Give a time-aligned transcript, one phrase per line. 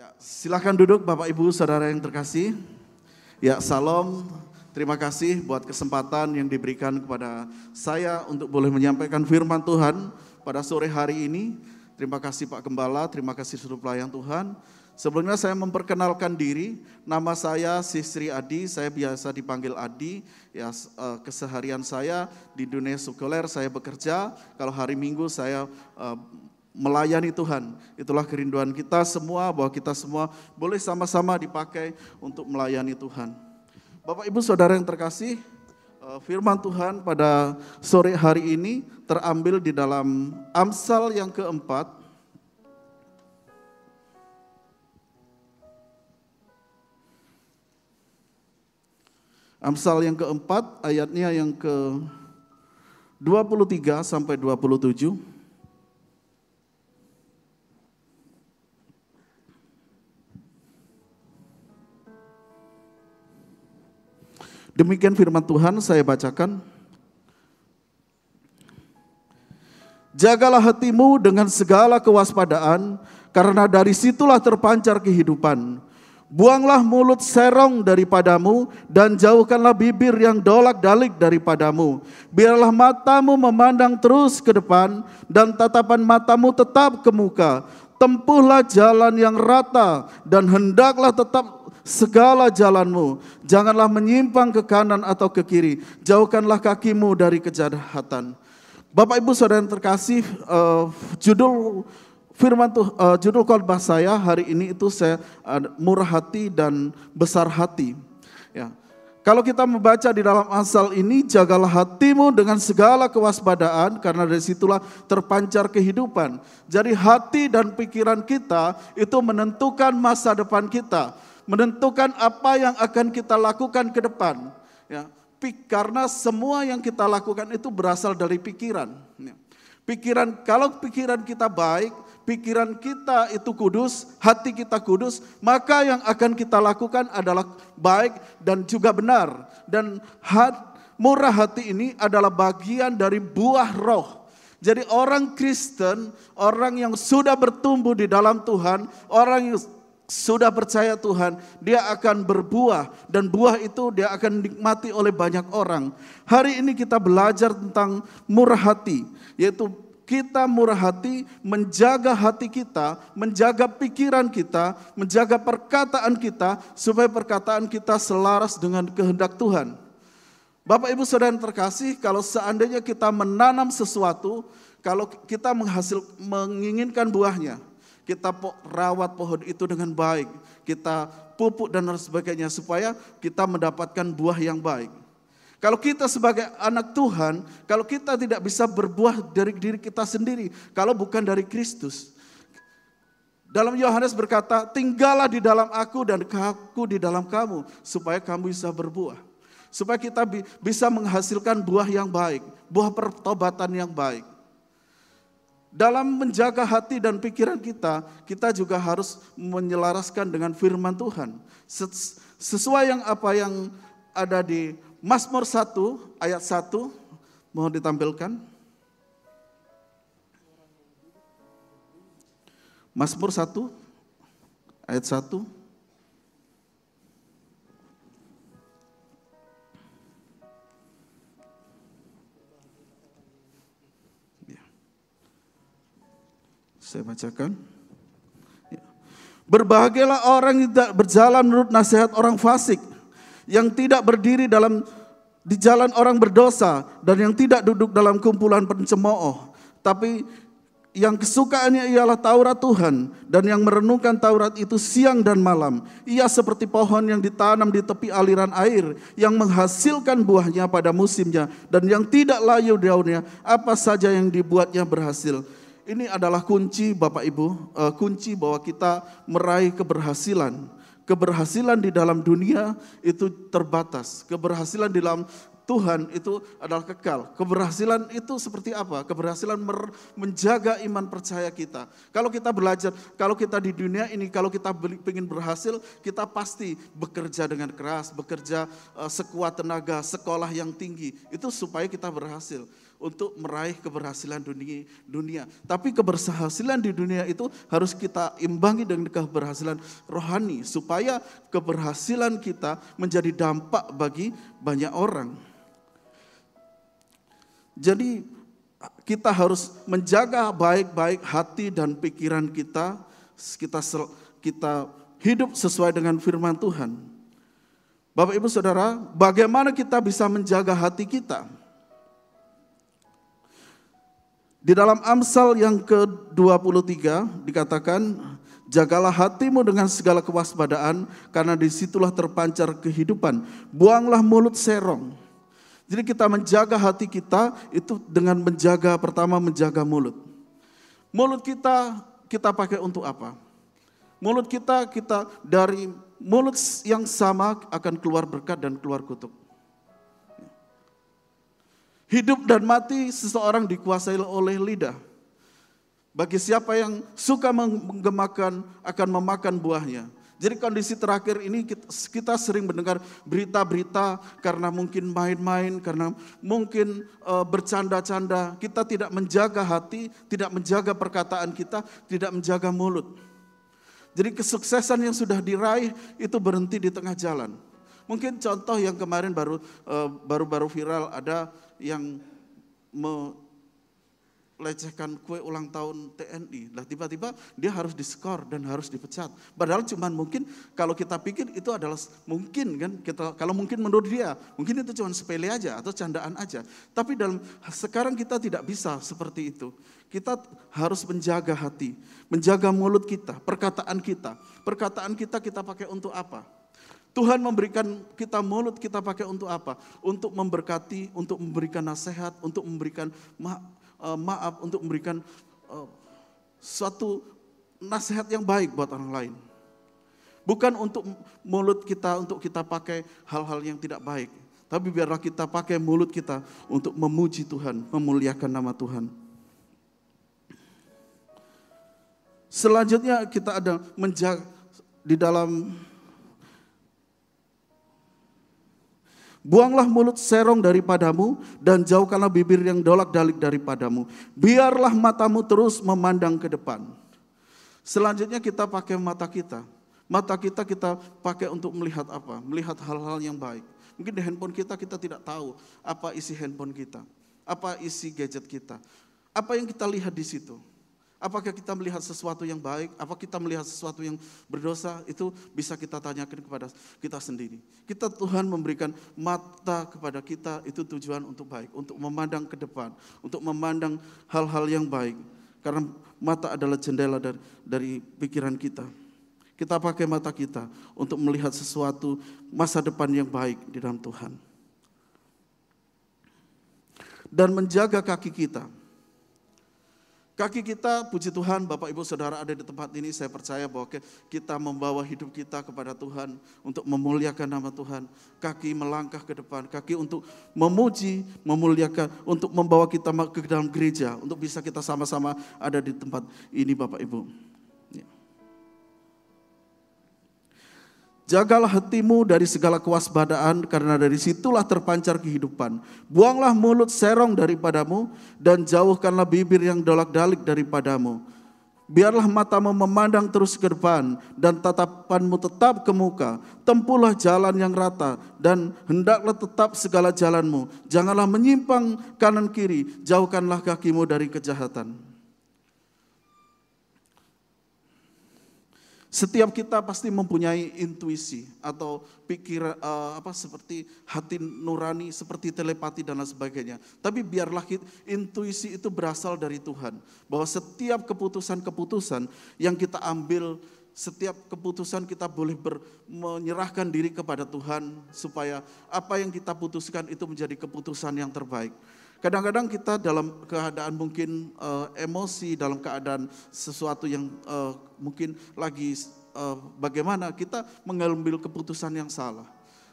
[0.00, 2.56] Ya, silakan duduk Bapak Ibu Saudara yang terkasih.
[3.36, 4.24] Ya, salam.
[4.72, 7.44] Terima kasih buat kesempatan yang diberikan kepada
[7.76, 10.08] saya untuk boleh menyampaikan firman Tuhan
[10.40, 11.60] pada sore hari ini.
[12.00, 14.56] Terima kasih Pak Gembala, terima kasih seluruh pelayan Tuhan.
[14.96, 20.24] Sebelumnya saya memperkenalkan diri, nama saya Sisri Adi, saya biasa dipanggil Adi.
[20.56, 22.24] Ya, eh, keseharian saya
[22.56, 24.32] di dunia sekuler saya bekerja.
[24.56, 25.68] Kalau hari Minggu saya
[26.00, 26.16] eh,
[26.70, 27.74] melayani Tuhan.
[27.98, 33.34] Itulah kerinduan kita semua bahwa kita semua boleh sama-sama dipakai untuk melayani Tuhan.
[34.06, 35.38] Bapak Ibu Saudara yang terkasih,
[36.00, 42.00] eh, firman Tuhan pada sore hari ini terambil di dalam Amsal yang keempat
[49.60, 52.00] Amsal yang keempat ayatnya yang ke
[53.20, 55.12] 23 sampai 27.
[64.80, 66.56] Demikian firman Tuhan saya bacakan.
[70.16, 72.96] Jagalah hatimu dengan segala kewaspadaan,
[73.28, 75.84] karena dari situlah terpancar kehidupan.
[76.32, 82.00] Buanglah mulut serong daripadamu dan jauhkanlah bibir yang dolak-dalik daripadamu.
[82.32, 87.68] Biarlah matamu memandang terus ke depan dan tatapan matamu tetap ke muka.
[88.00, 91.59] Tempuhlah jalan yang rata dan hendaklah tetap
[91.90, 93.18] segala jalanmu.
[93.42, 95.82] Janganlah menyimpang ke kanan atau ke kiri.
[96.06, 98.38] Jauhkanlah kakimu dari kejahatan.
[98.94, 101.82] Bapak Ibu Saudara yang terkasih, uh, judul
[102.34, 107.50] firman tuh uh, judul khotbah saya hari ini itu saya uh, murah hati dan besar
[107.50, 107.98] hati.
[108.54, 108.70] Ya.
[109.20, 114.80] Kalau kita membaca di dalam asal ini, jagalah hatimu dengan segala kewaspadaan, karena dari situlah
[115.04, 116.40] terpancar kehidupan.
[116.64, 121.12] Jadi hati dan pikiran kita itu menentukan masa depan kita
[121.50, 124.54] menentukan apa yang akan kita lakukan ke depan.
[124.86, 125.10] Ya,
[125.66, 128.94] karena semua yang kita lakukan itu berasal dari pikiran.
[129.18, 129.34] Ya.
[129.82, 131.90] Pikiran kalau pikiran kita baik,
[132.22, 137.42] pikiran kita itu kudus, hati kita kudus, maka yang akan kita lakukan adalah
[137.74, 139.50] baik dan juga benar.
[139.66, 140.54] Dan hat,
[140.94, 144.22] murah hati ini adalah bagian dari buah roh.
[144.62, 149.58] Jadi orang Kristen, orang yang sudah bertumbuh di dalam Tuhan, orang yang
[150.10, 155.94] sudah percaya Tuhan, dia akan berbuah dan buah itu dia akan dinikmati oleh banyak orang.
[156.26, 159.06] Hari ini kita belajar tentang murah hati,
[159.38, 159.70] yaitu
[160.10, 167.94] kita murah hati menjaga hati kita, menjaga pikiran kita, menjaga perkataan kita supaya perkataan kita
[167.94, 169.78] selaras dengan kehendak Tuhan.
[170.66, 174.42] Bapak Ibu Saudara yang terkasih, kalau seandainya kita menanam sesuatu,
[174.82, 177.69] kalau kita menghasil menginginkan buahnya,
[178.08, 178.34] kita
[178.66, 180.28] rawat pohon itu dengan baik,
[180.64, 181.08] kita
[181.40, 184.92] pupuk dan sebagainya supaya kita mendapatkan buah yang baik.
[185.60, 190.96] Kalau kita sebagai anak Tuhan, kalau kita tidak bisa berbuah dari diri kita sendiri, kalau
[190.96, 192.16] bukan dari Kristus.
[193.50, 198.72] Dalam Yohanes berkata, tinggallah di dalam aku dan aku di dalam kamu, supaya kamu bisa
[198.72, 199.20] berbuah.
[199.68, 200.22] Supaya kita
[200.62, 202.40] bisa menghasilkan buah yang baik,
[202.70, 204.29] buah pertobatan yang baik.
[205.70, 211.38] Dalam menjaga hati dan pikiran kita, kita juga harus menyelaraskan dengan firman Tuhan.
[212.42, 213.70] Sesuai yang apa yang
[214.10, 215.70] ada di Mazmur 1
[216.18, 216.90] ayat 1,
[217.54, 218.34] mohon ditampilkan.
[222.90, 223.70] Mazmur 1
[224.90, 225.59] ayat 1.
[236.90, 237.54] Saya bacakan.
[238.66, 238.82] Ya.
[239.46, 242.82] Berbahagialah orang yang tidak berjalan menurut nasihat orang fasik,
[243.46, 244.82] yang tidak berdiri dalam
[245.46, 249.54] di jalan orang berdosa dan yang tidak duduk dalam kumpulan pencemooh,
[249.86, 250.26] tapi
[250.90, 255.86] yang kesukaannya ialah Taurat Tuhan dan yang merenungkan Taurat itu siang dan malam.
[256.02, 261.86] Ia seperti pohon yang ditanam di tepi aliran air yang menghasilkan buahnya pada musimnya dan
[261.86, 265.46] yang tidak layu daunnya apa saja yang dibuatnya berhasil.
[265.90, 270.70] Ini adalah kunci Bapak Ibu, uh, kunci bahwa kita meraih keberhasilan.
[271.02, 274.22] Keberhasilan di dalam dunia itu terbatas.
[274.30, 275.26] Keberhasilan di dalam
[275.66, 277.34] Tuhan itu adalah kekal.
[277.34, 279.02] Keberhasilan itu seperti apa?
[279.02, 279.58] Keberhasilan
[280.14, 281.90] menjaga iman percaya kita.
[282.14, 284.70] Kalau kita belajar, kalau kita di dunia ini, kalau kita
[285.10, 291.18] ingin berhasil, kita pasti bekerja dengan keras, bekerja uh, sekuat tenaga, sekolah yang tinggi.
[291.34, 292.62] Itu supaya kita berhasil.
[293.00, 295.42] Untuk meraih keberhasilan dunia, dunia.
[295.64, 301.18] Tapi keberhasilan di dunia itu harus kita imbangi dengan keberhasilan rohani supaya
[301.48, 305.32] keberhasilan kita menjadi dampak bagi banyak orang.
[307.80, 308.20] Jadi
[309.08, 313.00] kita harus menjaga baik-baik hati dan pikiran kita,
[313.56, 313.80] kita
[314.44, 314.72] kita
[315.24, 316.96] hidup sesuai dengan firman Tuhan.
[318.12, 321.59] Bapak Ibu Saudara, bagaimana kita bisa menjaga hati kita?
[324.60, 328.30] Di dalam Amsal yang ke-23 dikatakan,
[328.70, 333.42] Jagalah hatimu dengan segala kewaspadaan, karena di situlah terpancar kehidupan.
[333.74, 335.10] Buanglah mulut serong.
[335.90, 340.14] Jadi kita menjaga hati kita itu dengan menjaga, pertama menjaga mulut.
[341.10, 341.98] Mulut kita,
[342.30, 343.34] kita pakai untuk apa?
[344.22, 345.90] Mulut kita, kita dari
[346.22, 346.54] mulut
[346.86, 349.34] yang sama akan keluar berkat dan keluar kutuk.
[352.10, 354.98] Hidup dan mati seseorang dikuasai oleh lidah.
[356.10, 360.10] Bagi siapa yang suka menggemakan akan memakan buahnya.
[360.40, 366.10] Jadi kondisi terakhir ini kita, sering mendengar berita-berita karena mungkin main-main, karena
[366.42, 368.58] mungkin uh, bercanda-canda.
[368.58, 373.20] Kita tidak menjaga hati, tidak menjaga perkataan kita, tidak menjaga mulut.
[374.16, 377.69] Jadi kesuksesan yang sudah diraih itu berhenti di tengah jalan.
[378.10, 381.46] Mungkin contoh yang kemarin baru uh, baru-baru viral ada
[381.78, 382.18] yang
[384.58, 386.74] melecehkan kue ulang tahun TNI.
[386.74, 389.30] Lah tiba-tiba dia harus diskor dan harus dipecat.
[389.54, 390.42] Padahal cuman mungkin
[390.74, 391.94] kalau kita pikir itu adalah
[392.26, 396.66] mungkin kan kita kalau mungkin menurut dia mungkin itu cuma sepele aja atau candaan aja.
[396.90, 397.38] Tapi dalam
[397.70, 399.70] sekarang kita tidak bisa seperti itu.
[400.10, 400.34] Kita
[400.74, 401.94] harus menjaga hati,
[402.26, 404.34] menjaga mulut kita, perkataan kita.
[404.66, 406.58] Perkataan kita kita pakai untuk apa?
[407.10, 409.74] Tuhan memberikan kita mulut kita pakai untuk apa?
[409.98, 413.58] Untuk memberkati, untuk memberikan nasihat, untuk memberikan ma
[413.98, 415.18] uh, maaf, untuk memberikan
[415.66, 415.90] uh,
[416.62, 417.22] suatu
[417.82, 419.32] nasihat yang baik buat orang lain.
[420.46, 421.02] Bukan untuk
[421.42, 424.30] mulut kita untuk kita pakai hal-hal yang tidak baik.
[424.70, 429.10] Tapi biarlah kita pakai mulut kita untuk memuji Tuhan, memuliakan nama Tuhan.
[432.46, 434.46] Selanjutnya kita ada menjaga
[435.02, 435.74] di dalam
[439.40, 444.04] Buanglah mulut serong daripadamu dan jauhkanlah bibir yang dolak-dalik daripadamu.
[444.36, 446.84] Biarlah matamu terus memandang ke depan.
[447.80, 449.64] Selanjutnya kita pakai mata kita.
[450.04, 452.42] Mata kita kita pakai untuk melihat apa?
[452.44, 453.64] Melihat hal-hal yang baik.
[453.96, 457.00] Mungkin di handphone kita kita tidak tahu apa isi handphone kita.
[457.48, 458.76] Apa isi gadget kita.
[459.32, 460.60] Apa yang kita lihat di situ.
[461.20, 462.96] Apakah kita melihat sesuatu yang baik?
[462.96, 464.16] Apa kita melihat sesuatu yang
[464.48, 465.04] berdosa?
[465.04, 467.60] Itu bisa kita tanyakan kepada kita sendiri.
[467.84, 473.44] Kita Tuhan memberikan mata kepada kita itu tujuan untuk baik, untuk memandang ke depan, untuk
[473.44, 474.00] memandang
[474.32, 475.12] hal-hal yang baik.
[475.60, 475.84] Karena
[476.16, 477.36] mata adalah jendela dari,
[477.68, 478.88] dari pikiran kita.
[479.60, 482.16] Kita pakai mata kita untuk melihat sesuatu
[482.48, 484.32] masa depan yang baik di dalam Tuhan.
[487.28, 488.79] Dan menjaga kaki kita
[490.40, 493.84] Kaki kita, puji Tuhan, Bapak Ibu Saudara ada di tempat ini, saya percaya bahwa
[494.32, 498.08] kita membawa hidup kita kepada Tuhan untuk memuliakan nama Tuhan.
[498.40, 500.24] Kaki melangkah ke depan, kaki untuk
[500.56, 506.24] memuji, memuliakan, untuk membawa kita ke dalam gereja, untuk bisa kita sama-sama ada di tempat
[506.48, 507.49] ini Bapak Ibu.
[511.30, 515.78] Jagalah hatimu dari segala kewaspadaan karena dari situlah terpancar kehidupan.
[516.10, 521.22] Buanglah mulut serong daripadamu dan jauhkanlah bibir yang dolak-dalik daripadamu.
[521.86, 526.42] Biarlah matamu memandang terus ke depan dan tatapanmu tetap ke muka.
[526.66, 530.66] Tempuhlah jalan yang rata dan hendaklah tetap segala jalanmu.
[530.90, 535.09] Janganlah menyimpang kanan kiri, jauhkanlah kakimu dari kejahatan.
[539.10, 546.22] Setiap kita pasti mempunyai intuisi atau pikir uh, apa seperti hati nurani, seperti telepati dan
[546.22, 546.78] lain sebagainya.
[547.02, 547.66] Tapi biarlah
[548.06, 549.98] intuisi itu berasal dari Tuhan.
[550.30, 552.30] Bahwa setiap keputusan-keputusan
[552.62, 553.58] yang kita ambil,
[553.90, 560.22] setiap keputusan kita boleh ber, menyerahkan diri kepada Tuhan supaya apa yang kita putuskan itu
[560.22, 561.74] menjadi keputusan yang terbaik.
[562.20, 568.92] Kadang-kadang kita dalam keadaan mungkin uh, emosi, dalam keadaan sesuatu yang uh, mungkin lagi
[569.32, 572.44] uh, bagaimana kita mengambil keputusan yang salah.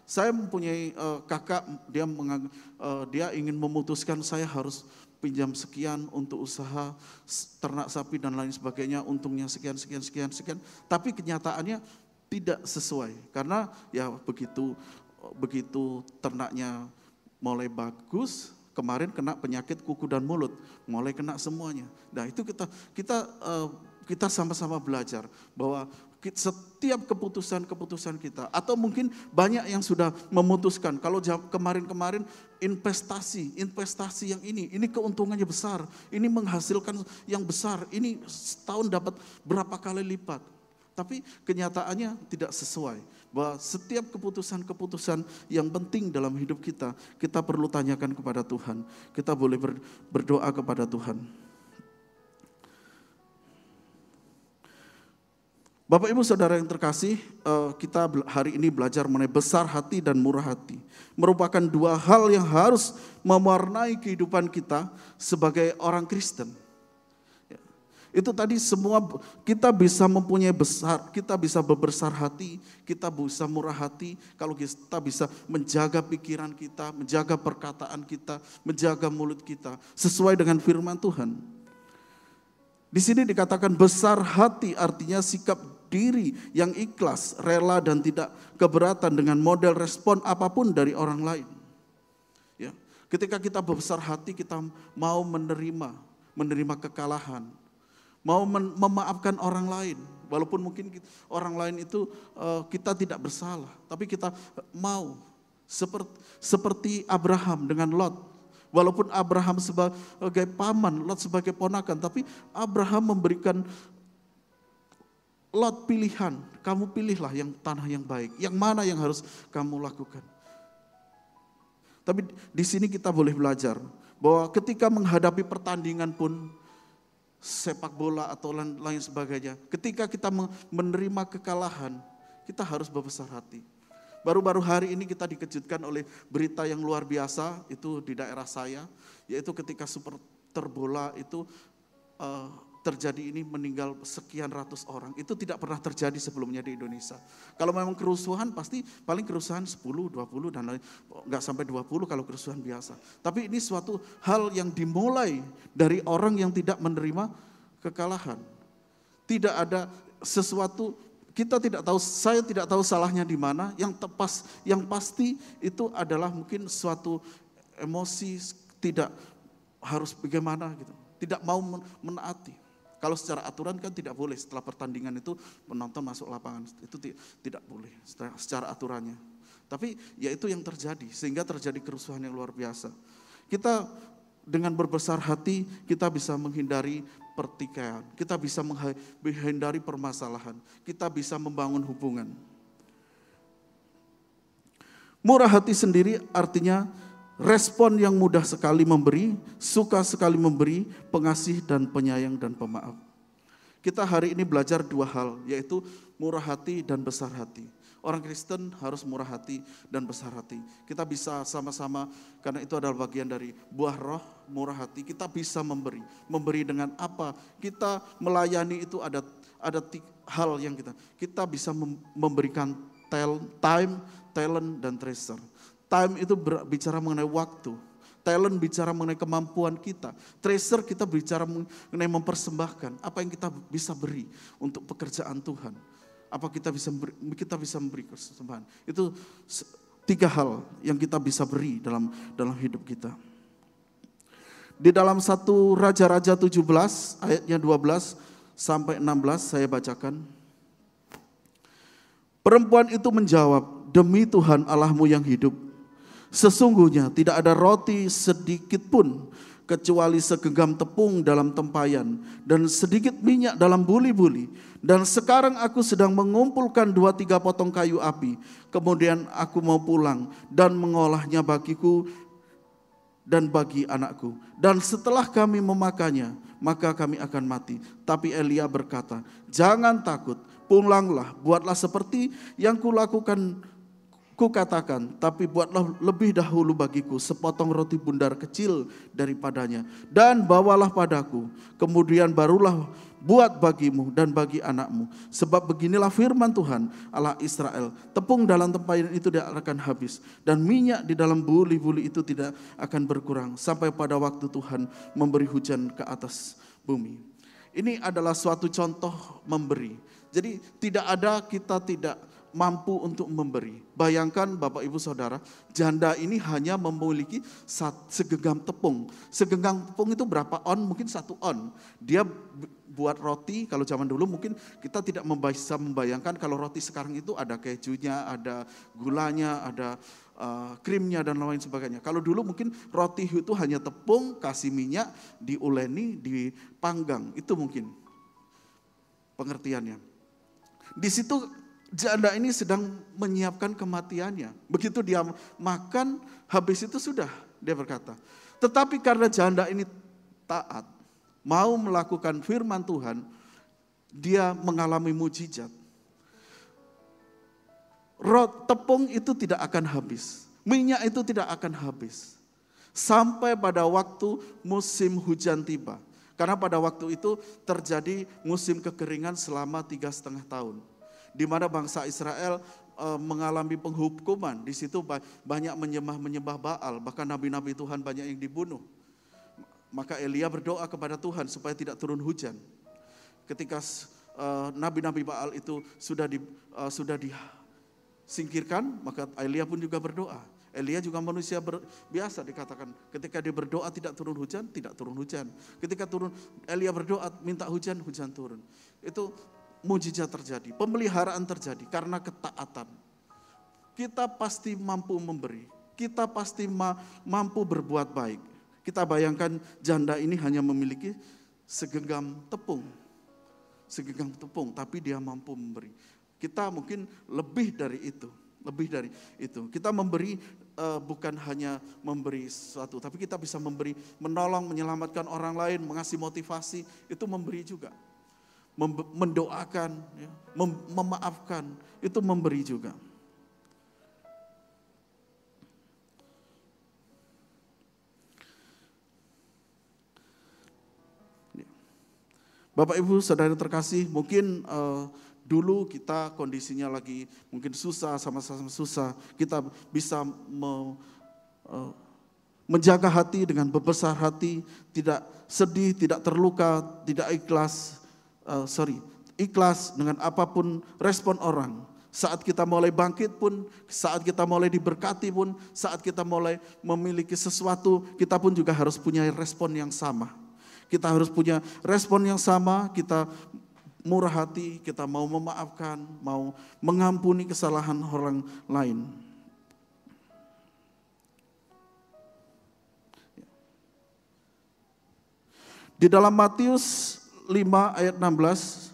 [0.07, 4.87] Saya mempunyai uh, kakak, dia uh, dia ingin memutuskan saya harus
[5.19, 6.95] pinjam sekian untuk usaha
[7.59, 11.83] ternak sapi dan lain sebagainya, untungnya sekian sekian sekian sekian, tapi kenyataannya
[12.31, 14.71] tidak sesuai karena ya begitu
[15.35, 16.87] begitu ternaknya
[17.39, 20.53] mulai bagus kemarin kena penyakit kuku dan mulut,
[20.85, 21.89] mulai kena semuanya.
[22.13, 23.73] Nah itu kita kita uh,
[24.05, 25.25] kita sama-sama belajar
[25.57, 25.89] bahwa
[26.33, 32.25] setiap keputusan-keputusan kita atau mungkin banyak yang sudah memutuskan kalau kemarin-kemarin
[32.57, 39.13] investasi investasi yang ini ini keuntungannya besar ini menghasilkan yang besar ini setahun dapat
[39.45, 40.41] berapa kali lipat
[40.97, 42.97] tapi kenyataannya tidak sesuai
[43.37, 48.81] bahwa setiap keputusan-keputusan yang penting dalam hidup kita kita perlu tanyakan kepada Tuhan
[49.13, 49.61] kita boleh
[50.09, 51.21] berdoa kepada Tuhan
[55.87, 57.15] Bapak Ibu Saudara yang terkasih,
[57.47, 60.75] eh, kita hari ini belajar mengenai besar hati dan murah hati.
[61.15, 62.91] Merupakan dua hal yang harus
[63.23, 66.66] mewarnai kehidupan kita sebagai orang Kristen.
[68.15, 69.03] Itu tadi semua
[69.43, 75.27] kita bisa mempunyai besar, kita bisa berbesar hati, kita bisa murah hati kalau kita bisa
[75.45, 81.35] menjaga pikiran kita, menjaga perkataan kita, menjaga mulut kita sesuai dengan firman Tuhan.
[82.87, 85.59] Di sini dikatakan besar hati artinya sikap
[85.91, 91.47] diri yang ikhlas, rela dan tidak keberatan dengan model respon apa pun dari orang lain.
[92.55, 92.71] Ya,
[93.11, 94.63] ketika kita besar hati kita
[94.95, 95.91] mau menerima,
[96.31, 97.43] menerima kekalahan,
[98.27, 98.43] mau
[98.75, 100.91] memaafkan orang lain, walaupun mungkin
[101.31, 104.35] orang lain itu uh, kita tidak bersalah, tapi kita
[104.75, 105.15] mau
[105.63, 106.11] seperti
[106.43, 108.35] seperti Abraham dengan Lot.
[108.67, 113.63] Walaupun Abraham sebagai paman, Lot sebagai ponakan, tapi Abraham memberikan
[115.55, 118.35] lot pilihan, kamu pilihlah yang tanah yang baik.
[118.35, 120.21] Yang mana yang harus kamu lakukan?
[122.03, 123.79] Tapi di sini kita boleh belajar
[124.19, 126.51] bahwa ketika menghadapi pertandingan pun
[127.37, 130.33] sepak bola atau lain sebagainya, ketika kita
[130.73, 131.97] menerima kekalahan,
[132.43, 133.61] kita harus berbesar hati.
[134.25, 138.83] Baru-baru hari ini kita dikejutkan oleh berita yang luar biasa itu di daerah saya,
[139.29, 140.19] yaitu ketika super
[140.51, 141.45] terbola itu
[142.19, 142.49] uh,
[142.87, 145.11] terjadi ini meninggal sekian ratus orang.
[145.19, 147.19] Itu tidak pernah terjadi sebelumnya di Indonesia.
[147.59, 150.81] Kalau memang kerusuhan pasti paling kerusuhan 10, 20 dan lain
[151.27, 152.95] enggak sampai 20 kalau kerusuhan biasa.
[153.19, 155.43] Tapi ini suatu hal yang dimulai
[155.75, 157.27] dari orang yang tidak menerima
[157.83, 158.39] kekalahan.
[159.27, 159.91] Tidak ada
[160.23, 160.95] sesuatu
[161.37, 163.69] kita tidak tahu, saya tidak tahu salahnya di mana.
[163.77, 164.33] Yang tepas,
[164.65, 167.21] yang pasti itu adalah mungkin suatu
[167.77, 169.13] emosi tidak
[169.77, 171.61] harus bagaimana gitu, tidak mau
[172.01, 172.66] menaati.
[172.97, 175.37] Kalau secara aturan kan tidak boleh setelah pertandingan itu
[175.69, 176.65] penonton masuk lapangan.
[176.81, 176.97] Itu
[177.41, 177.93] tidak boleh
[178.37, 179.17] secara aturannya.
[179.67, 182.89] Tapi ya itu yang terjadi sehingga terjadi kerusuhan yang luar biasa.
[183.51, 183.85] Kita
[184.47, 187.03] dengan berbesar hati kita bisa menghindari
[187.35, 190.55] pertikaian, kita bisa menghindari permasalahan,
[190.87, 192.31] kita bisa membangun hubungan.
[195.19, 196.87] Murah hati sendiri artinya
[197.37, 202.97] respon yang mudah sekali memberi, suka sekali memberi, pengasih dan penyayang dan pemaaf.
[203.81, 205.79] Kita hari ini belajar dua hal, yaitu
[206.17, 207.63] murah hati dan besar hati.
[208.01, 210.59] Orang Kristen harus murah hati dan besar hati.
[210.85, 212.09] Kita bisa sama-sama,
[212.41, 215.05] karena itu adalah bagian dari buah roh, murah hati.
[215.05, 216.01] Kita bisa memberi.
[216.29, 217.37] Memberi dengan apa?
[217.61, 219.23] Kita melayani itu ada
[219.57, 219.81] ada
[220.29, 221.73] hal yang kita, kita bisa
[222.13, 222.77] memberikan
[223.09, 223.97] time,
[224.31, 225.41] talent, dan treasure
[225.87, 226.35] Time itu
[226.67, 227.71] bicara mengenai waktu.
[228.27, 230.11] Talent bicara mengenai kemampuan kita.
[230.43, 234.27] Treasure kita bicara mengenai mempersembahkan apa yang kita bisa beri
[234.59, 235.71] untuk pekerjaan Tuhan.
[236.27, 238.67] Apa kita bisa beri, kita bisa memberi persembahan.
[238.83, 239.15] Itu
[240.03, 243.15] tiga hal yang kita bisa beri dalam dalam hidup kita.
[244.75, 246.61] Di dalam satu Raja-Raja 17
[247.23, 248.13] ayatnya 12
[248.53, 250.21] sampai 16 saya bacakan.
[252.45, 255.66] Perempuan itu menjawab, demi Tuhan Allahmu yang hidup,
[256.27, 259.31] Sesungguhnya tidak ada roti sedikit pun
[259.67, 264.47] kecuali segenggam tepung dalam tempayan dan sedikit minyak dalam buli-buli.
[264.79, 268.39] Dan sekarang aku sedang mengumpulkan dua tiga potong kayu api.
[268.71, 272.07] Kemudian aku mau pulang dan mengolahnya bagiku
[273.27, 274.39] dan bagi anakku.
[274.55, 276.31] Dan setelah kami memakannya,
[276.63, 277.75] maka kami akan mati.
[278.07, 279.19] Tapi Elia berkata,
[279.51, 280.39] jangan takut,
[280.71, 283.59] pulanglah, buatlah seperti yang kulakukan
[284.37, 289.81] Kukatakan, tapi buatlah lebih dahulu bagiku sepotong roti bundar kecil daripadanya.
[290.13, 291.49] Dan bawalah padaku,
[291.81, 292.85] kemudian barulah
[293.17, 295.09] buat bagimu dan bagi anakmu.
[295.33, 297.89] Sebab beginilah firman Tuhan Allah Israel.
[298.13, 300.21] Tepung dalam tempayan itu tidak akan habis.
[300.45, 303.49] Dan minyak di dalam buli-buli itu tidak akan berkurang.
[303.57, 304.85] Sampai pada waktu Tuhan
[305.17, 307.17] memberi hujan ke atas bumi.
[307.73, 309.97] Ini adalah suatu contoh memberi.
[310.29, 312.21] Jadi tidak ada kita tidak
[312.57, 313.77] mampu untuk memberi.
[313.93, 315.37] Bayangkan Bapak Ibu Saudara,
[315.69, 317.45] janda ini hanya memiliki
[318.09, 319.13] segenggam tepung.
[319.29, 320.81] Segenggam tepung itu berapa on?
[320.81, 321.69] Mungkin satu on.
[322.01, 322.25] Dia
[322.97, 327.61] buat roti, kalau zaman dulu mungkin kita tidak bisa membayangkan kalau roti sekarang itu ada
[327.61, 328.65] kejunya, ada
[328.97, 330.01] gulanya, ada
[330.41, 332.01] uh, krimnya dan lain sebagainya.
[332.01, 337.37] Kalau dulu mungkin roti itu hanya tepung, kasih minyak, diuleni, dipanggang.
[337.37, 337.93] Itu mungkin
[339.37, 340.01] pengertiannya.
[340.97, 344.51] Di situ janda ini sedang menyiapkan kematiannya.
[344.67, 345.23] Begitu dia
[345.55, 347.29] makan, habis itu sudah,
[347.63, 348.15] dia berkata.
[348.59, 349.87] Tetapi karena janda ini
[350.49, 350.83] taat,
[351.45, 353.23] mau melakukan firman Tuhan,
[354.11, 355.71] dia mengalami mujizat.
[358.17, 362.35] Rot tepung itu tidak akan habis, minyak itu tidak akan habis.
[362.97, 366.01] Sampai pada waktu musim hujan tiba.
[366.33, 370.81] Karena pada waktu itu terjadi musim kekeringan selama tiga setengah tahun
[371.37, 372.57] di mana bangsa Israel
[372.97, 374.65] uh, mengalami penghukuman.
[374.65, 375.05] Di situ
[375.45, 378.81] banyak menyembah-menyembah Baal, bahkan nabi-nabi Tuhan banyak yang dibunuh.
[379.93, 382.57] Maka Elia berdoa kepada Tuhan supaya tidak turun hujan.
[383.45, 383.77] Ketika
[384.35, 386.41] uh, nabi-nabi Baal itu sudah di,
[386.73, 390.41] uh, sudah disingkirkan, maka Elia pun juga berdoa.
[390.75, 391.81] Elia juga manusia ber,
[392.13, 392.91] biasa dikatakan.
[393.09, 395.49] Ketika dia berdoa tidak turun hujan, tidak turun hujan.
[395.81, 396.29] Ketika turun
[396.69, 398.61] Elia berdoa minta hujan, hujan turun.
[399.01, 399.33] Itu
[399.87, 402.91] mujizat terjadi, pemeliharaan terjadi karena ketaatan.
[403.95, 405.65] Kita pasti mampu memberi,
[405.97, 408.41] kita pasti ma mampu berbuat baik.
[408.83, 411.15] Kita bayangkan janda ini hanya memiliki
[411.65, 412.85] segenggam tepung,
[413.89, 415.89] segenggam tepung, tapi dia mampu memberi.
[416.37, 418.29] Kita mungkin lebih dari itu,
[418.61, 419.09] lebih dari
[419.41, 419.67] itu.
[419.73, 420.37] Kita memberi
[420.77, 426.85] uh, bukan hanya memberi sesuatu, tapi kita bisa memberi, menolong, menyelamatkan orang lain, mengasih motivasi,
[427.09, 427.91] itu memberi juga
[428.77, 429.89] mendoakan,
[430.21, 431.65] ya, mem memaafkan,
[431.99, 432.93] itu memberi juga.
[442.77, 445.09] Bapak Ibu Saudara terkasih, mungkin uh,
[445.41, 450.93] dulu kita kondisinya lagi mungkin susah sama-sama susah, kita bisa me,
[451.65, 451.89] uh,
[452.69, 454.61] menjaga hati dengan berbesar hati,
[454.93, 457.97] tidak sedih, tidak terluka, tidak ikhlas,
[458.47, 458.97] uh, sorry,
[459.35, 461.83] ikhlas dengan apa pun respon orang.
[462.09, 468.01] Saat kita mulai bangkit pun, saat kita mulai diberkati pun, saat kita mulai memiliki sesuatu,
[468.17, 470.33] kita pun juga harus punya respon yang sama.
[470.89, 473.29] Kita harus punya respon yang sama, kita
[474.01, 479.03] murah hati, kita mau memaafkan, mau mengampuni kesalahan orang lain.
[485.97, 487.16] Di dalam Matius
[487.47, 488.91] 5 ayat 16.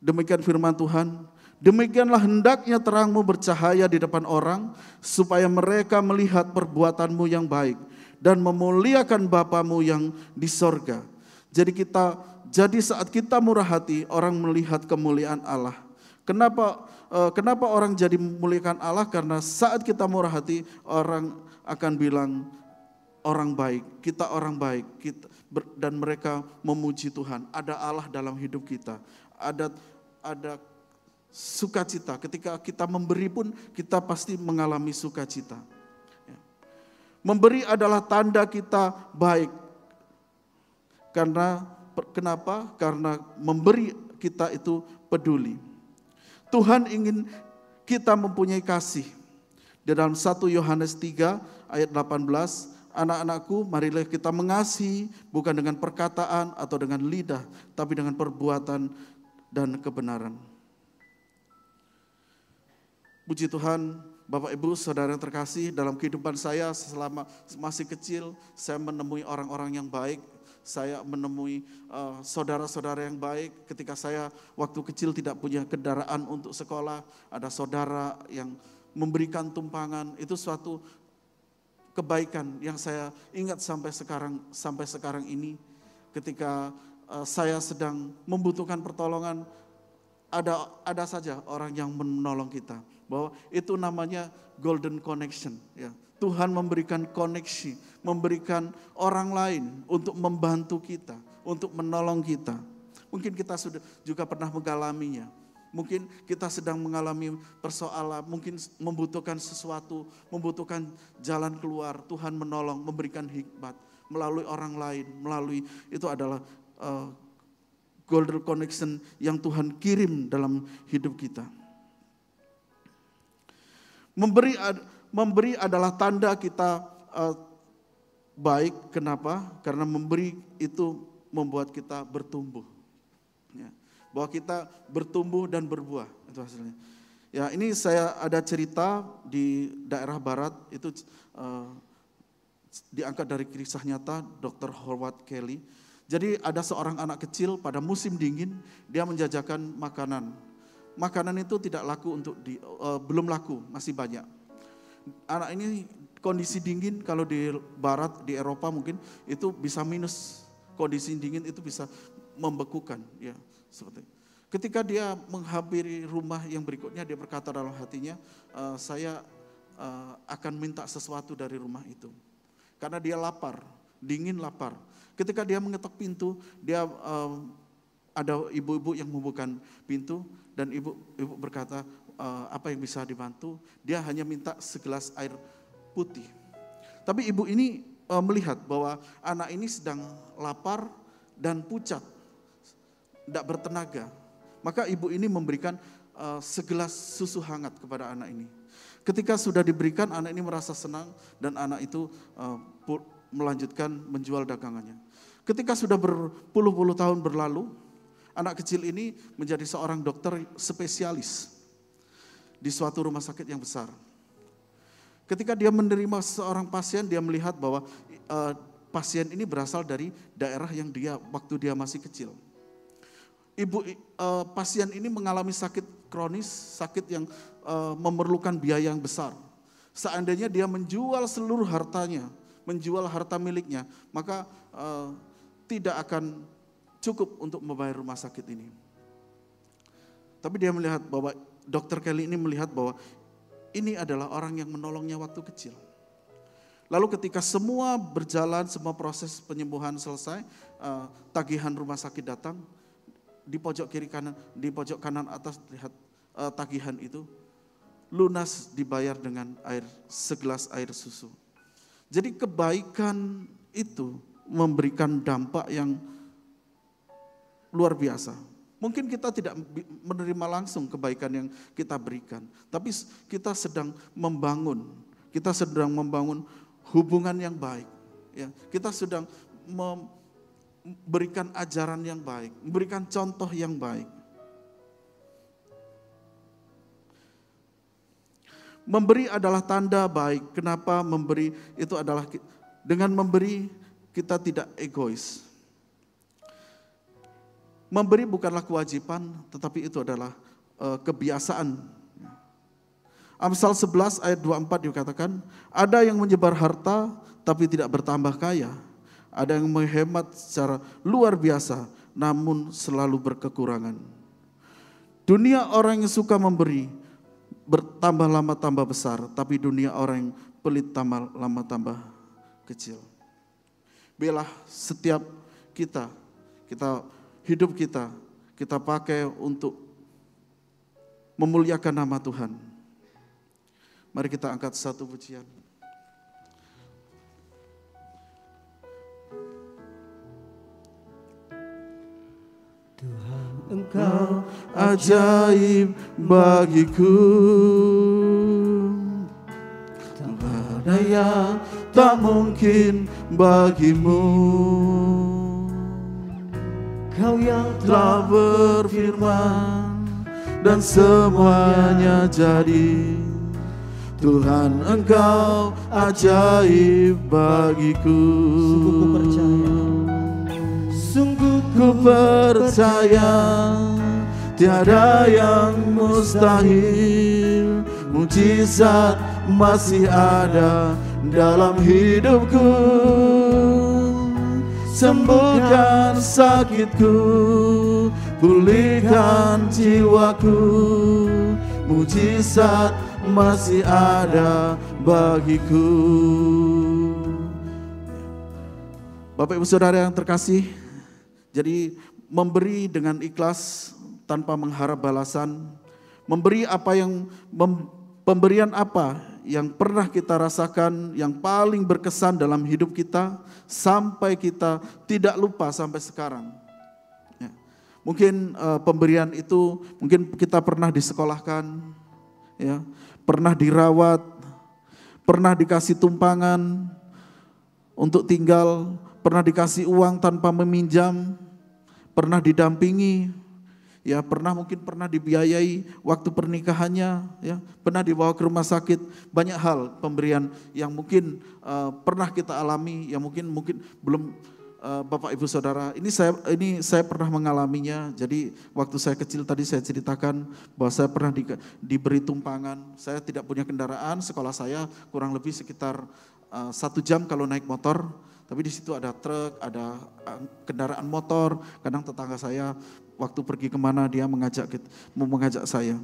[0.00, 1.28] Demikian firman Tuhan.
[1.58, 4.70] Demikianlah hendaknya terangmu bercahaya di depan orang
[5.02, 7.74] supaya mereka melihat perbuatanmu yang baik
[8.22, 11.02] dan memuliakan Bapamu yang di sorga.
[11.50, 12.14] Jadi kita
[12.46, 15.74] jadi saat kita murah hati orang melihat kemuliaan Allah.
[16.22, 19.10] Kenapa eh, kenapa orang jadi memuliakan Allah?
[19.10, 22.30] Karena saat kita murah hati orang akan bilang
[23.26, 25.26] orang baik, kita orang baik, kita
[25.76, 27.48] dan mereka memuji Tuhan.
[27.50, 29.00] Ada Allah dalam hidup kita.
[29.40, 29.72] Ada
[30.20, 30.60] ada
[31.32, 32.20] sukacita.
[32.20, 35.56] Ketika kita memberi pun kita pasti mengalami sukacita.
[36.28, 36.38] Ya.
[37.24, 39.48] Memberi adalah tanda kita baik.
[41.16, 41.64] Karena
[42.12, 42.68] kenapa?
[42.76, 45.56] Karena memberi kita itu peduli.
[46.52, 47.28] Tuhan ingin
[47.88, 49.08] kita mempunyai kasih.
[49.80, 51.40] Di dalam 1 Yohanes 3
[51.72, 57.42] ayat 18 anak-anakku, marilah kita mengasihi bukan dengan perkataan atau dengan lidah,
[57.76, 58.90] tapi dengan perbuatan
[59.52, 60.36] dan kebenaran.
[63.28, 67.28] Puji Tuhan, Bapak Ibu, Saudara yang terkasih, dalam kehidupan saya selama
[67.60, 70.20] masih kecil, saya menemui orang-orang yang baik,
[70.64, 73.68] saya menemui uh, saudara-saudara yang baik.
[73.68, 77.00] Ketika saya waktu kecil tidak punya kendaraan untuk sekolah,
[77.32, 78.52] ada saudara yang
[78.92, 80.84] memberikan tumpangan, itu suatu
[81.98, 85.58] kebaikan yang saya ingat sampai sekarang sampai sekarang ini
[86.14, 86.70] ketika
[87.10, 89.42] uh, saya sedang membutuhkan pertolongan
[90.30, 92.78] ada ada saja orang yang menolong kita
[93.10, 94.30] bahwa itu namanya
[94.62, 95.90] golden connection ya.
[96.18, 102.58] Tuhan memberikan koneksi memberikan orang lain untuk membantu kita untuk menolong kita.
[103.10, 105.26] Mungkin kita sudah juga pernah mengalaminya
[105.68, 110.88] Mungkin kita sedang mengalami persoalan, mungkin membutuhkan sesuatu, membutuhkan
[111.20, 112.00] jalan keluar.
[112.08, 113.76] Tuhan menolong, memberikan hikmat
[114.08, 115.60] melalui orang lain, melalui
[115.92, 116.40] itu adalah
[116.80, 117.12] uh,
[118.08, 121.44] golden connection yang Tuhan kirim dalam hidup kita.
[124.16, 124.56] Memberi
[125.12, 127.36] memberi adalah tanda kita uh,
[128.34, 128.90] baik.
[128.90, 129.60] Kenapa?
[129.60, 132.77] Karena memberi itu membuat kita bertumbuh.
[134.18, 136.74] Bahwa kita bertumbuh dan berbuah itu hasilnya.
[137.30, 140.90] Ya ini saya ada cerita di daerah barat itu
[141.38, 141.70] uh,
[142.90, 144.74] diangkat dari kisah nyata Dr.
[144.74, 145.62] Howard Kelly.
[146.08, 148.58] Jadi ada seorang anak kecil pada musim dingin
[148.90, 150.32] dia menjajakan makanan.
[150.98, 154.26] Makanan itu tidak laku untuk di, uh, belum laku masih banyak.
[155.30, 155.86] Anak ini
[156.24, 160.48] kondisi dingin kalau di barat di Eropa mungkin itu bisa minus
[160.80, 161.86] kondisi dingin itu bisa
[162.40, 163.36] membekukan ya
[163.68, 164.14] seperti itu.
[164.48, 168.16] Ketika dia menghampiri rumah yang berikutnya, dia berkata dalam hatinya,
[168.48, 169.20] e, saya
[169.78, 172.10] uh, akan minta sesuatu dari rumah itu.
[172.76, 173.62] Karena dia lapar,
[174.02, 174.74] dingin lapar.
[175.14, 177.42] Ketika dia mengetok pintu, dia uh,
[178.14, 179.46] ada ibu-ibu yang membuka
[179.86, 181.82] pintu dan ibu ibu berkata,
[182.18, 183.58] uh, apa yang bisa dibantu?
[183.82, 185.34] Dia hanya minta segelas air
[185.94, 186.26] putih.
[187.02, 190.02] Tapi ibu ini uh, melihat bahwa anak ini sedang
[190.38, 190.86] lapar
[191.38, 192.02] dan pucat,
[193.28, 194.08] tidak bertenaga.
[194.64, 195.76] Maka ibu ini memberikan
[196.16, 198.46] uh, segelas susu hangat kepada anak ini.
[199.04, 202.58] Ketika sudah diberikan, anak ini merasa senang dan anak itu uh,
[203.30, 204.96] melanjutkan menjual dagangannya.
[205.44, 207.72] Ketika sudah berpuluh-puluh tahun berlalu,
[208.36, 211.56] anak kecil ini menjadi seorang dokter spesialis
[212.60, 213.88] di suatu rumah sakit yang besar.
[215.28, 217.84] Ketika dia menerima seorang pasien, dia melihat bahwa
[218.28, 218.52] uh,
[218.92, 222.32] pasien ini berasal dari daerah yang dia waktu dia masih kecil
[223.58, 226.46] ibu uh, pasien ini mengalami sakit kronis,
[226.78, 227.24] sakit yang
[227.66, 229.34] uh, memerlukan biaya yang besar.
[229.90, 232.30] Seandainya dia menjual seluruh hartanya,
[232.62, 233.82] menjual harta miliknya,
[234.14, 235.10] maka uh,
[235.66, 236.46] tidak akan
[237.02, 238.70] cukup untuk membayar rumah sakit ini.
[240.38, 241.34] Tapi dia melihat bahwa
[241.66, 242.94] dokter Kelly ini melihat bahwa
[243.74, 245.74] ini adalah orang yang menolongnya waktu kecil.
[246.88, 250.40] Lalu ketika semua berjalan, semua proses penyembuhan selesai,
[251.36, 252.56] tagihan rumah sakit datang,
[253.48, 255.88] di pojok kiri kanan, di pojok kanan atas lihat
[256.36, 257.24] uh, tagihan itu
[258.12, 261.32] lunas dibayar dengan air segelas air susu.
[262.12, 265.96] Jadi kebaikan itu memberikan dampak yang
[267.72, 268.32] luar biasa.
[268.78, 269.58] Mungkin kita tidak
[270.06, 272.94] menerima langsung kebaikan yang kita berikan, tapi
[273.26, 274.86] kita sedang membangun,
[275.34, 276.46] kita sedang membangun
[276.94, 277.88] hubungan yang baik.
[278.38, 279.26] Ya, kita sedang
[280.84, 284.06] berikan ajaran yang baik, memberikan contoh yang baik.
[288.88, 290.56] Memberi adalah tanda baik.
[290.56, 292.24] Kenapa memberi itu adalah
[292.80, 293.68] dengan memberi
[294.16, 295.44] kita tidak egois.
[297.92, 300.32] Memberi bukanlah kewajiban, tetapi itu adalah
[300.80, 301.76] uh, kebiasaan.
[303.36, 305.30] Amsal 11 ayat 24 dikatakan,
[305.68, 307.12] ada yang menyebar harta
[307.44, 308.87] tapi tidak bertambah kaya
[309.38, 313.94] ada yang menghemat secara luar biasa, namun selalu berkekurangan.
[315.22, 316.90] Dunia orang yang suka memberi,
[317.62, 321.94] bertambah lama tambah besar, tapi dunia orang yang pelit tambah lama tambah
[322.66, 322.98] kecil.
[324.18, 325.22] Biarlah setiap
[325.70, 326.10] kita,
[326.66, 327.06] kita
[327.46, 328.10] hidup kita,
[328.58, 329.78] kita pakai untuk
[331.38, 332.50] memuliakan nama Tuhan.
[334.10, 335.46] Mari kita angkat satu pujian.
[343.68, 347.16] Engkau ajaib bagiku.
[350.16, 351.60] Tak ada yang
[351.92, 353.04] tak mungkin
[353.36, 354.24] bagimu.
[357.18, 360.06] Kau yang telah berfirman
[360.62, 363.18] Dan semuanya jadi.
[364.18, 368.22] Tuhan engkau ajaib bagiku.
[368.58, 369.67] Sungguh percaya
[371.78, 373.30] ku percaya
[374.58, 377.86] Tiada yang mustahil.
[378.10, 379.14] Mujizat
[379.46, 380.98] masih ada
[381.30, 382.74] dalam hidupku.
[384.90, 387.14] Sembuhkan sakitku
[388.42, 390.58] Pulihkan jiwaku.
[391.86, 392.90] Mujizat
[393.30, 394.74] masih ada
[395.06, 395.86] bagiku.
[399.38, 400.66] Bapak Ibu Saudara yang terkasih,
[401.52, 401.96] jadi
[402.28, 403.92] memberi dengan ikhlas
[404.28, 405.72] tanpa mengharap balasan,
[406.28, 407.88] memberi apa yang mem,
[408.28, 409.16] pemberian apa
[409.48, 416.04] yang pernah kita rasakan yang paling berkesan dalam hidup kita sampai kita tidak lupa sampai
[416.04, 416.52] sekarang.
[417.40, 417.48] Ya.
[418.04, 421.64] Mungkin uh, pemberian itu mungkin kita pernah disekolahkan,
[422.60, 422.84] ya
[423.24, 424.20] pernah dirawat,
[425.24, 426.92] pernah dikasih tumpangan
[427.96, 431.36] untuk tinggal, pernah dikasih uang tanpa meminjam,
[432.16, 433.28] pernah didampingi,
[434.00, 438.96] ya pernah mungkin pernah dibiayai waktu pernikahannya, ya pernah dibawa ke rumah sakit,
[439.28, 444.32] banyak hal pemberian yang mungkin uh, pernah kita alami, yang mungkin mungkin belum
[444.80, 445.92] uh, Bapak Ibu Saudara.
[445.92, 448.08] Ini saya ini saya pernah mengalaminya.
[448.16, 451.44] Jadi waktu saya kecil tadi saya ceritakan bahwa saya pernah di,
[451.84, 452.96] diberi tumpangan.
[452.96, 456.00] Saya tidak punya kendaraan, sekolah saya kurang lebih sekitar
[456.48, 458.08] uh, satu jam kalau naik motor.
[458.48, 460.00] Tapi di situ ada truk, ada
[460.64, 461.60] kendaraan motor.
[461.84, 462.72] Kadang tetangga saya
[463.20, 464.80] waktu pergi ke mana dia mengajak
[465.12, 466.00] mau mengajak saya.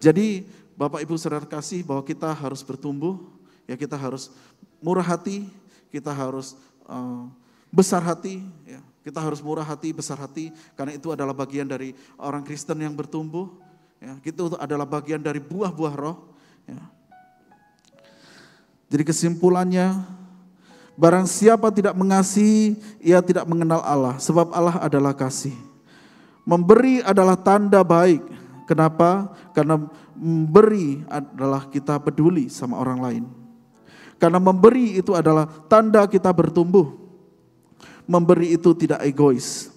[0.00, 3.20] Jadi Bapak Ibu saudara kasih bahwa kita harus bertumbuh,
[3.68, 4.32] ya kita harus
[4.80, 5.44] murah hati,
[5.92, 6.56] kita harus
[6.88, 7.28] uh,
[7.68, 8.80] besar hati, ya.
[9.04, 13.52] kita harus murah hati, besar hati, karena itu adalah bagian dari orang Kristen yang bertumbuh,
[14.00, 14.16] ya.
[14.24, 16.32] itu adalah bagian dari buah-buah roh.
[16.64, 16.80] Ya.
[18.88, 20.02] Jadi kesimpulannya,
[21.02, 25.54] barang siapa tidak mengasihi, ia tidak mengenal Allah, sebab Allah adalah kasih.
[26.46, 28.22] Memberi adalah tanda baik.
[28.70, 29.34] Kenapa?
[29.50, 29.82] Karena
[30.14, 33.24] memberi adalah kita peduli sama orang lain.
[34.22, 36.94] Karena memberi itu adalah tanda kita bertumbuh.
[38.06, 39.74] Memberi itu tidak egois.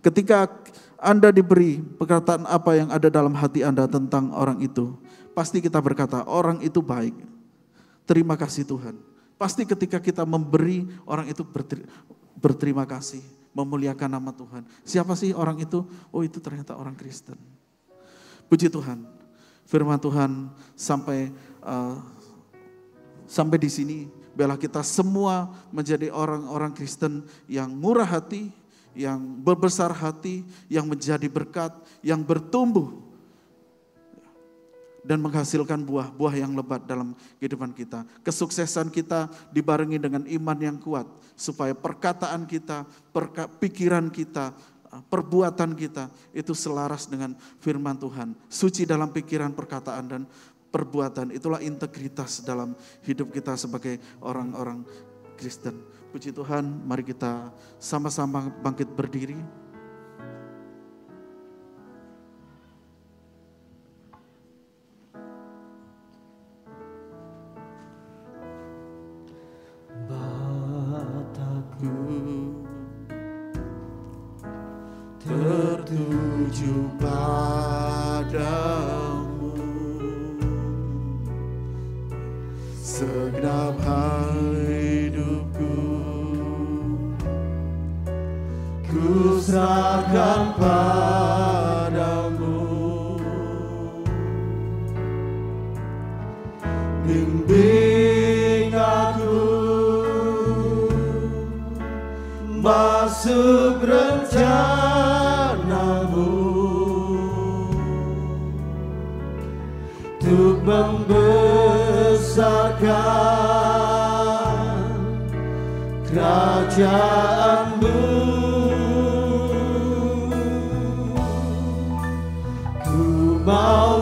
[0.00, 0.48] Ketika
[0.96, 4.96] Anda diberi perkataan apa yang ada dalam hati Anda tentang orang itu,
[5.36, 7.12] pasti kita berkata, orang itu baik.
[8.08, 9.13] Terima kasih Tuhan.
[9.34, 11.42] Pasti ketika kita memberi, orang itu
[12.38, 13.22] berterima kasih
[13.54, 14.66] memuliakan nama Tuhan.
[14.82, 15.86] Siapa sih orang itu?
[16.10, 17.38] Oh itu ternyata orang Kristen.
[18.50, 19.06] Puji Tuhan.
[19.64, 21.32] Firman Tuhan sampai
[21.64, 21.96] uh,
[23.24, 23.98] sampai di sini
[24.36, 28.52] bela kita semua menjadi orang-orang Kristen yang murah hati,
[28.92, 31.72] yang berbesar hati, yang menjadi berkat,
[32.04, 32.92] yang bertumbuh
[35.04, 38.08] dan menghasilkan buah-buah yang lebat dalam kehidupan kita.
[38.24, 41.04] Kesuksesan kita dibarengi dengan iman yang kuat
[41.36, 44.56] supaya perkataan kita, perka, pikiran kita,
[45.12, 48.32] perbuatan kita itu selaras dengan firman Tuhan.
[48.48, 50.22] Suci dalam pikiran, perkataan dan
[50.72, 51.30] perbuatan.
[51.36, 52.72] Itulah integritas dalam
[53.04, 54.82] hidup kita sebagai orang-orang
[55.36, 55.78] Kristen.
[56.14, 59.63] Puji Tuhan, mari kita sama-sama bangkit berdiri.
[75.94, 77.54] tertuju padamu.
[82.82, 83.78] Segenap
[84.58, 85.78] hidupku
[88.90, 91.62] ku serahkan padamu.
[97.06, 99.46] Bimbing aku
[102.58, 103.78] masuk
[116.34, 117.94] kebahagiaanmu
[122.84, 122.98] Ku
[123.46, 123.93] mau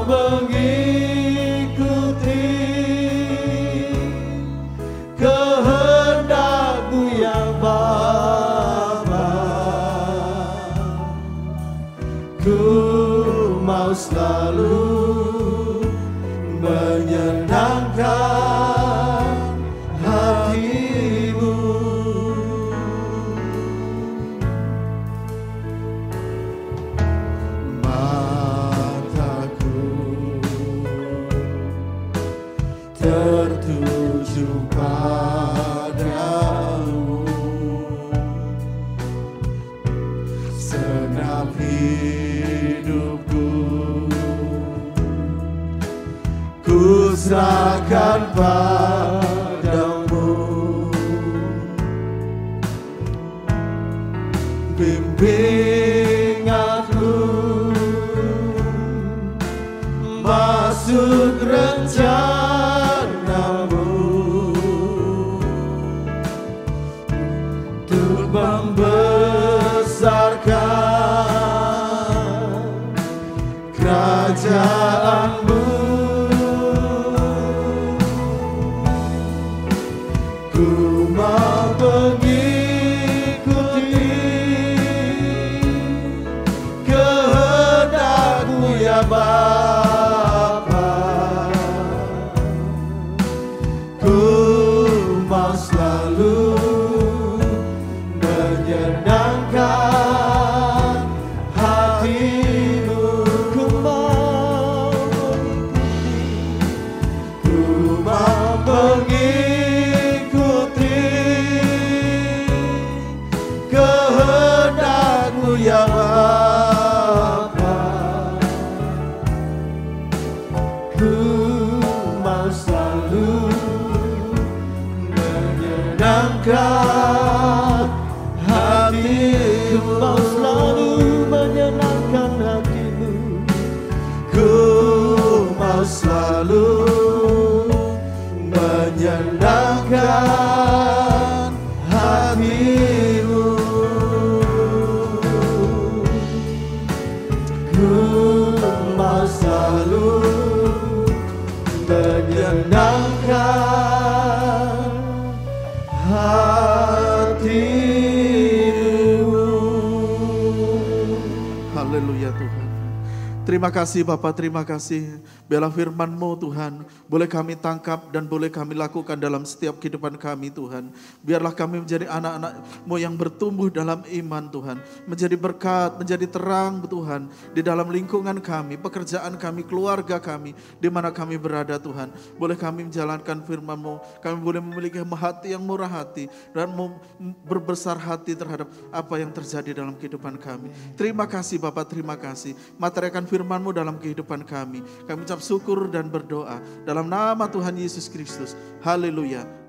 [163.52, 165.20] Terima kasih Bapak, terima kasih.
[165.44, 170.88] Bela firman-Mu Tuhan, boleh kami tangkap dan boleh kami lakukan dalam setiap kehidupan kami Tuhan.
[171.20, 174.80] Biarlah kami menjadi anak-anak-Mu yang bertumbuh dalam iman Tuhan.
[175.04, 177.28] Menjadi berkat, menjadi terang Tuhan.
[177.52, 182.08] Di dalam lingkungan kami, pekerjaan kami, keluarga kami, di mana kami berada Tuhan.
[182.40, 186.24] Boleh kami menjalankan firman-Mu, kami boleh memiliki hati yang murah hati
[186.56, 186.72] dan
[187.44, 190.72] berbesar hati terhadap apa yang terjadi dalam kehidupan kami.
[190.96, 192.56] Terima kasih Bapak, terima kasih.
[192.80, 194.86] Materikan firman-Mu dalam kehidupan kami.
[195.10, 196.62] Kami ucap syukur dan berdoa.
[196.86, 198.54] Dalam nama Tuhan Yesus Kristus.
[198.86, 199.61] Haleluya.